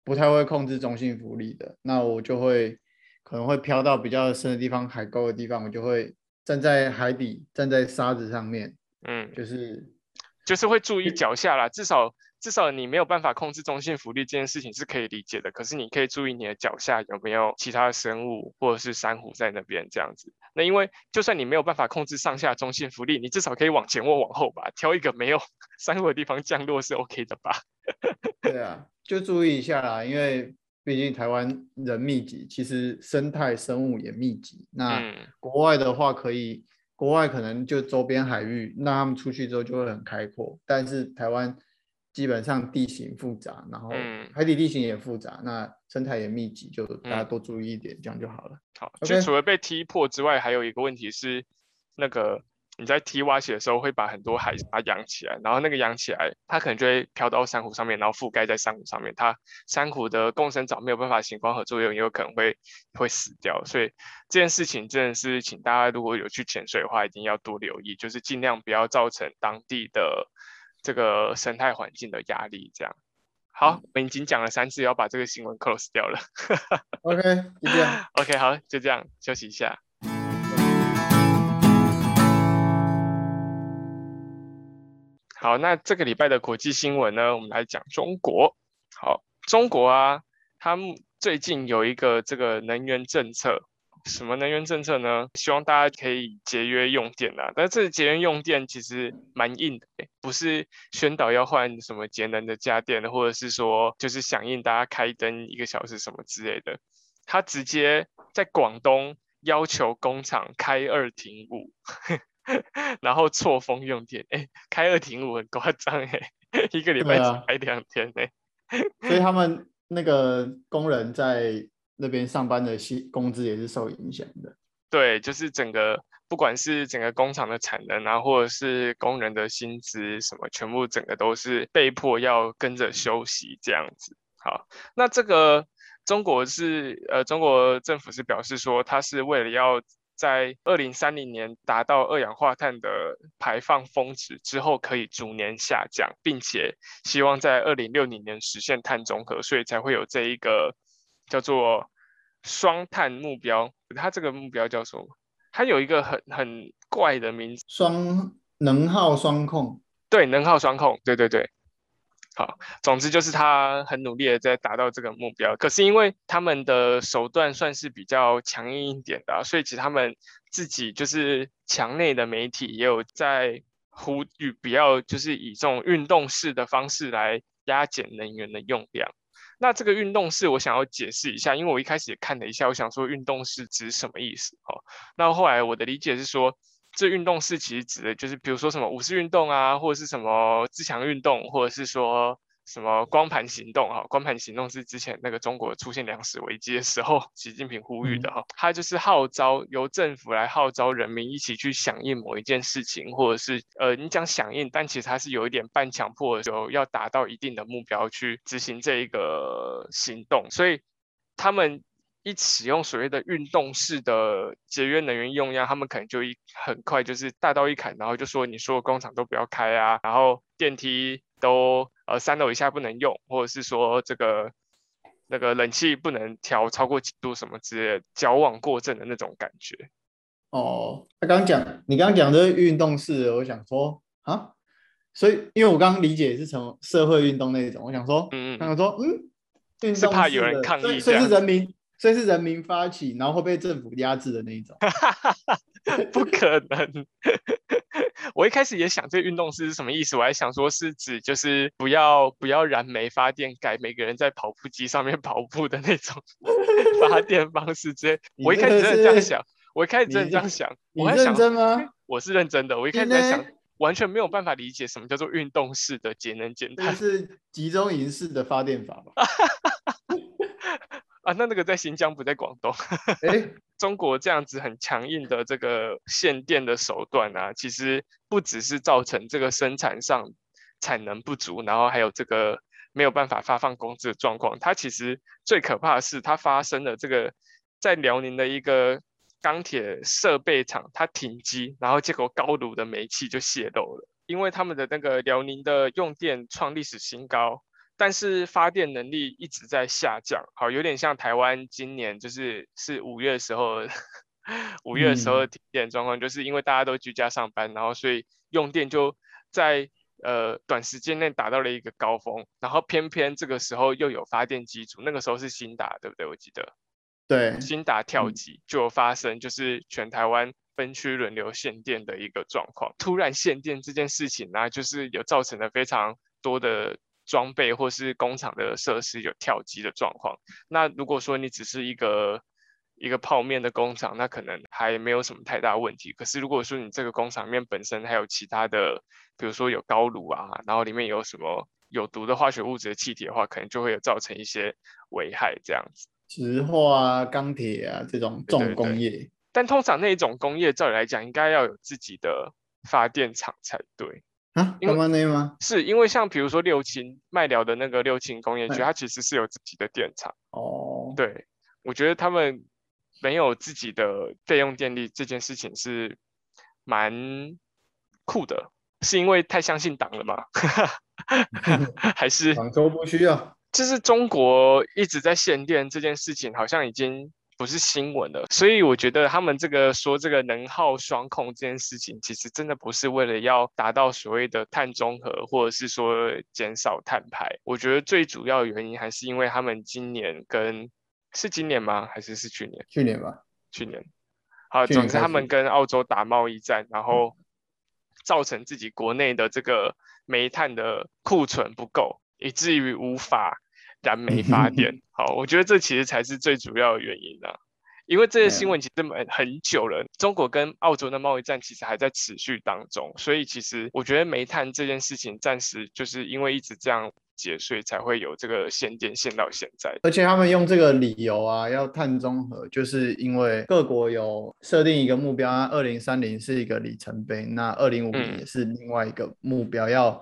[0.04, 2.80] 不太会控制中性浮力的，那我就会
[3.24, 8.76] 可能会飘到比较深的地方，海沟的地方，我就会站在海底，站在沙子上面，
[9.08, 9.88] 嗯，就是
[10.46, 20.34] 就是会注意脚下啦，至少至少你没有办法控制中性浮力这件事情是可以理解的，可是你可以注意你的脚下有没有其他的生物或者是珊瑚在那边这样子。
[20.54, 25.40] 那因为就算你没有办法控制上下中性浮力，你至少可以往前或往后吧，挑一个没有
[25.80, 27.62] 珊瑚的地方降落是 OK 的吧？
[28.42, 30.54] 对啊，就注意一下啦，因为
[30.84, 34.68] 毕竟台湾人密集，其实生态生物也密集。
[34.70, 36.66] 那嗯国外的话，可以
[36.98, 40.60] 国外可能就周边海域，那他们出去之后就会很开阔。
[40.66, 41.58] 但是台湾
[42.14, 48.58] 基本上地形复杂，然后嗯海底地形也复杂，那生态也密集，就大家嗯多注意一点，这样就好了。
[48.80, 51.44] 好就除了被踢破之外，还有一个问题是，
[51.96, 52.44] 那个
[52.78, 59.36] 你在踢蛙鞋的时候会把很多海沙扬起来，然后那个扬起来，它可能就会飘到珊瑚上面，然后覆盖在珊瑚上面，它
[59.68, 62.58] 珊瑚的共生藻没有办法行光合作用，也有可能会
[62.94, 63.64] 会死掉。
[63.66, 63.92] 所以
[64.30, 70.28] 这件事情真的是，请大家如果有去潜水的话，一定要多留意，就是尽量不要造成当地的
[70.84, 72.72] 这个生态环境的压力。
[72.76, 72.96] 这样。
[73.56, 76.20] 好，我们已经讲了三次，要把这个新闻 close 掉了。
[77.02, 77.22] OK，
[77.62, 78.06] 就这样。
[78.20, 79.80] OK，好，就这样，休息一下。
[85.36, 88.56] 好，那这个礼拜的国际新闻呢，我们来讲中国。
[88.96, 90.22] 好，中国啊，
[90.58, 93.62] 他们最近有一个这个能源政策，
[94.06, 95.28] 什么能源政策呢？
[95.36, 97.52] 希望大家可以节约用电啊。
[97.56, 106.78] 但是这个节约用电其实蛮硬的欸，不是宣导要换什么节能的家电，或者是说就是响应大家开灯一个小时什么之类的。
[107.26, 111.72] 他直接在广东要求工厂开二停五，
[113.02, 116.30] 然后错峰用电，哎，开二停五很夸张哎，
[116.72, 118.32] 一个礼拜只开两天哎，
[119.08, 121.66] 所以他们那个工人在
[122.04, 124.54] 那边上班的薪工资也是受影响的。
[124.90, 134.18] 对，就是整个不管是整个工厂的产能啊，或者是工人的薪资什么，全部整个都是被迫要跟着休息这样子。
[134.44, 135.66] 好，那这个
[136.06, 139.82] 中国是呃，中国政府是表示说，它是为了要
[140.18, 142.90] 在二零三零年达到二氧化碳的
[143.40, 150.76] 排放峰值之后，可以逐年下降，并且希望在二零六零年实现碳中和，所以才会有这一个
[151.28, 151.90] 叫做
[152.44, 153.74] 双碳目标。
[153.96, 155.08] 它这个目标叫什么？
[155.52, 161.50] 它有一个很很怪的名字，双能耗双控，对，能耗双控，对对对。
[162.36, 170.16] 好，总之就是他很努力的在达到这个目标，可是因为他们的手段算是比较强硬一点的啊、所以其实他们
[170.50, 179.12] 自己就是墙内的媒体也有在呼吁不要就是以这种运动式的方式来压减能源的用量。
[179.64, 184.84] 那这个运动式我想要解释一下，因为我一开始也看了一下，我想说运动式指什么意思哦。
[185.16, 186.58] 那后来我的理解是说，
[186.92, 194.06] 这运动式其实指的就是比如说什么五四运动啊，或者是什么自强运动，或者是说什么光盘行动哈。
[194.10, 198.44] 光盘行动是之前那个中国出现粮食危机的时候， 习近平呼吁的哈。
[198.56, 210.82] 他就是号召由政府来号召人民一起去响应某一件事情，或者是呃你讲响应，但其实它是有一点半强迫的，就要达到一定的目标去执行这一个行动，所以
[211.38, 211.84] 他们。
[212.26, 224.50] 一使用所谓的运动式的节约能源用量，他们可能就一很快就是大刀一砍，然后就说你所有工厂都不要开啊，然后电梯都呃三楼以下不能用，或者是说这个
[225.28, 229.76] 那个冷气不能调超过几度什么之类的，矫枉过正的那种感觉。
[230.52, 234.52] 哦，他刚讲，你刚刚讲的运动式，我想说啊，
[235.14, 239.30] 所以因为我刚刚理解是从社会运动那种，我想说，嗯嗯他想说，嗯，
[239.82, 244.78] 运是动是怕有人抗议这样是人民，所以是人民发起，然后会被政府压制的那一种。
[246.14, 247.06] 不可能！
[248.34, 256.22] 我一开始也想这个运动式是什么意思，我还想说是指就是不要不要燃煤发电，改每个人在跑步机上面 跑步的那种
[257.08, 258.20] 发电方式之类。
[258.38, 259.42] 我一开始真的这样想，
[259.74, 261.90] 我一开始真的这样想，我还想真吗？
[262.06, 263.46] 我是认真的，我一开始在想，
[263.78, 269.14] 完全没有办法理解什么叫做运动式的节能减这个碳是集中营式的发电法吧？
[271.24, 271.34] 啊。
[271.34, 272.74] 那那个在新疆不在广东。
[273.28, 280.30] 哎， 中国这样子很强硬的这个限电的手段啊，其实不只是造成这个生产上
[280.80, 282.60] 产能不足，然后还有这个
[282.92, 284.58] 没有办法发放工资的状况。
[284.60, 287.34] 它其实最可怕的是，它发生了这个
[287.80, 289.02] 在辽宁的一个
[289.42, 297.64] 钢铁设备厂，它停机，然后结果高炉的煤气就泄漏了，因为他们的那个辽宁的用电创历史新高。
[298.04, 303.78] 但是发电能力一直在下降，好，有点像台湾今年就是是五月的时候，
[304.84, 309.16] 五月的时候的停电状况，就是因为大家都居家上班，然后所以用电就
[309.54, 309.90] 在
[310.22, 316.28] 呃短时间内达到了一个高峰，然后偏偏这个时候又有发电机组，那个时候是新达，对不对？
[316.28, 316.74] 我记得，
[317.30, 326.98] 对，新达跳级就有发生，就是全台湾分区轮流限电的一个状况，突然限电这件事情呢，就是有造成了非常多的。
[327.26, 330.38] 装备或是工厂的设施有跳机的状况。
[330.68, 332.42] 那如果说你只是一个
[332.96, 336.14] 一个泡面的工厂，那可能还没有什么太大问题。
[336.14, 339.04] 可是如果说你这个工厂里面本身还有其他的，
[339.38, 344.76] 比如说有高炉啊，然后里面有什么有毒的化学物质的气体的话，可能就会有造成一些
[345.10, 346.08] 危害这样子。
[346.30, 352.54] 石化啊、钢铁啊这种重工业，但通常那一种工业照理来讲，应该要有自己的
[352.90, 354.24] 发电厂才对。
[354.54, 355.56] 啊，干嘛呢吗？
[355.62, 360.34] 是因为像比如说六轻麦寮的那个六轻工业区，它其实是有自己的电厂。
[360.52, 361.46] 哦，对，
[361.84, 362.64] 我觉得他们
[363.22, 366.18] 没有自己的备用电力这件事情是
[366.84, 367.58] 蛮
[368.26, 370.44] 酷的，是因为太相信党了吗？
[372.16, 373.58] 还是广州不需要？
[373.72, 377.32] 就是中国一直在限电这件事情，好像已经。
[377.58, 387.60] 不是新闻了，所以我觉得他们这个说这个能耗双控这件事情，其实真的不是为了要达到所谓的碳中和，或者是说减少碳排。
[387.64, 390.90] 我觉得最主要原因还是因为他们今年跟
[391.34, 392.08] 是今年吗？
[392.12, 392.86] 还是是去年？
[392.90, 394.04] 去年吧，去年。
[394.70, 397.36] 好，总之他们跟澳洲打贸易战，然后
[398.26, 399.96] 造成自己国内的这个
[400.26, 403.60] 煤炭的库存不够，以至于无法。
[404.04, 407.56] 燃煤发电，好，我觉得这其实才是最主要的原因啊。
[408.06, 419.98] 因为这些新闻其实很很久了，中国跟澳洲的贸易战其实还在持续当中，所以其实我觉得煤炭这件事情暂时就是因为一直这样结，所以才会有这个限电限到现在。
[420.04, 430.20] 而且他们用这个理由啊，要碳中和，就是因为各国有设定一个目标，二零三零是一个里程碑，那二零五零也是另外一个目标，要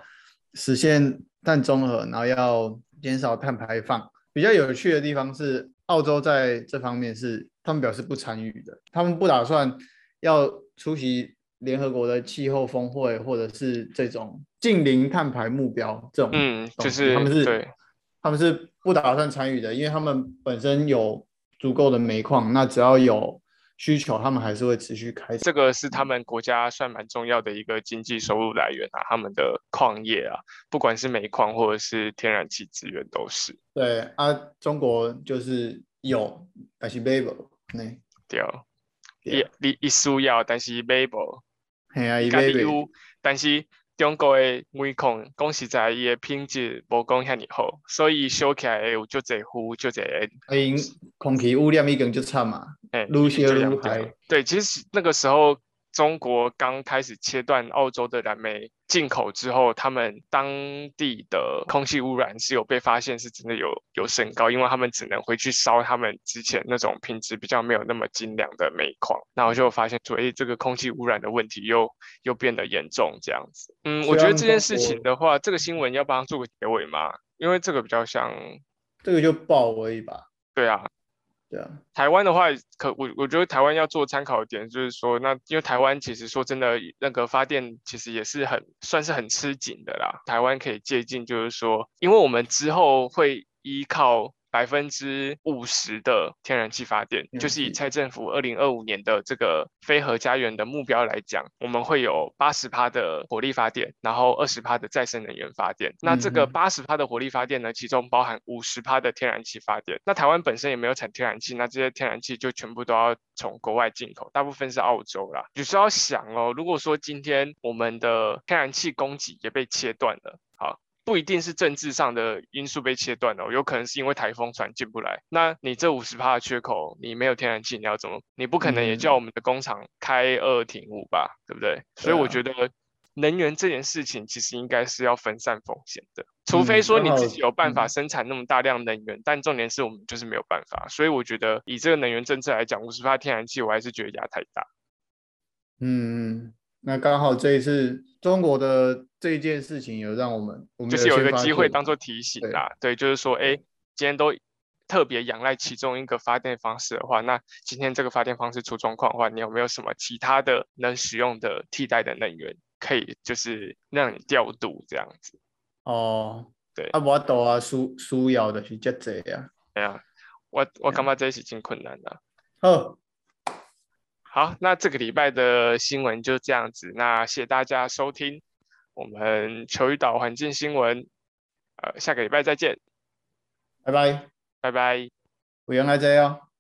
[0.53, 2.79] 实现碳中和，然后要。
[3.02, 9.76] 减少碳排放比较有趣的地方是，澳洲在这方面是他们表示不参与的，他们不打算
[10.22, 17.68] 要出席联合国的气候峰会，或者是这种近零碳排目标这种，嗯，就是他们是对，
[18.22, 21.28] 他们是不打算参与的，因为他们本身有
[21.60, 23.40] 足够的煤矿，那只要有。
[23.82, 25.36] 需求，他们还是会持续开。
[25.39, 30.38] 这个是他们国家算蛮重要的一个经济收入来源啊，他们的矿业啊，
[30.69, 33.57] 不管是煤矿或者是天然气资源都是。
[33.73, 37.49] 对啊，中国就是有，但是买不，
[38.27, 38.43] 对，
[39.23, 41.43] 一你一需要，但是没有，
[41.95, 42.88] 系啊，伊买不，
[43.19, 43.65] 但是。
[43.97, 50.29] 中国的煤矿讲实在，伊的品质无讲遐尼好，所以烧起来有就这呼就这。
[50.49, 50.75] 因
[51.17, 54.13] 空气污染已经就惨嘛，哎，愈烧愈害。
[54.27, 55.57] 对，其实那个时候。
[55.93, 60.47] 中国刚开始切断澳洲的燃煤进口之后，他们当
[60.95, 71.89] 地的空气污染是有被发现，是真的有有升高，因为他们只能回去烧他们之前那种品质比较没有那么精良的煤矿，然后就发现说，哎，这个空气污染的问题又
[72.23, 73.75] 又变得严重这样子。
[73.83, 77.11] 嗯，我觉得这件事情的话，这个新闻要帮他做个结尾吗？
[77.37, 78.31] 因为这个比较像，
[79.03, 80.27] 这个就爆而已吧。
[80.53, 80.87] 对啊。
[81.52, 82.47] 对啊，台湾的话，
[82.78, 90.22] 可我我觉得台湾要做参考点，就是说，那因为台湾其实说真的，那个发电其实也是很算是很吃紧的啦。
[90.26, 94.34] 台湾可以借鉴，就是说，因为我们之后会依靠。
[94.52, 105.93] 百分之五十的天然气发电，就是以蔡政府二零二五年的这个非核家园的目标来讲，我们会有八十趴的火力发电，然后二十趴的再生能源发电。
[106.02, 109.99] 那这个八十趴的火力发电呢，其中包含五十趴的天然气发电。
[110.06, 115.45] 那台湾本身也没有产天然气，那这些天然气就全部都要从国外进口，大部分是澳洲啦。
[115.54, 120.51] 就是要想哦，如果说今天我们的天然气供给也被切断了，好。
[121.04, 125.24] 不一定是政治上的因素被切断哦，有可能是因为台风船进不来。
[125.30, 128.22] 那你这五十帕的缺口，你没有天然气，你要怎么？
[128.36, 131.82] 你不可能也叫我们的工厂开二停五吧，对不对？
[131.95, 132.54] 所以我觉得
[133.16, 140.88] 能源这件事情其实应该是要分散风险的，除非说你自己有办法生产那么大量能源，但重点是我们就是没有办法。
[140.88, 144.68] 所以我觉得以这个能源政策来讲，五十帕天然气我还是觉得压太大。
[145.80, 146.54] 嗯。
[146.82, 152.75] 那刚好这一次中国的这一件事情，有让我们，我们就是有一个机会当做提醒啦。
[152.79, 153.55] 对，就是说，哎，
[153.95, 154.34] 今天都
[154.88, 165.39] 特别仰赖其中一个发电方式的话，那今天这个发电方式出状况的话，你有没有什么其他的能使用的替代的能源，可以就是让你调度这样子？
[165.84, 169.49] 哦，对啊，无度啊，需需要的是遮济啊。
[169.73, 169.99] 对啊，
[170.49, 172.21] 我我感觉这是挺困难的。
[172.59, 172.97] 好，
[174.34, 178.41] 好，那这个礼拜的新闻就这样子，那谢谢大家收听
[178.93, 181.05] 我们球屿岛环境新闻，
[181.75, 182.79] 呃，下个礼拜再见，
[183.84, 184.29] 拜拜，
[184.61, 185.09] 拜拜。
[185.65, 186.51] 不用来这哦。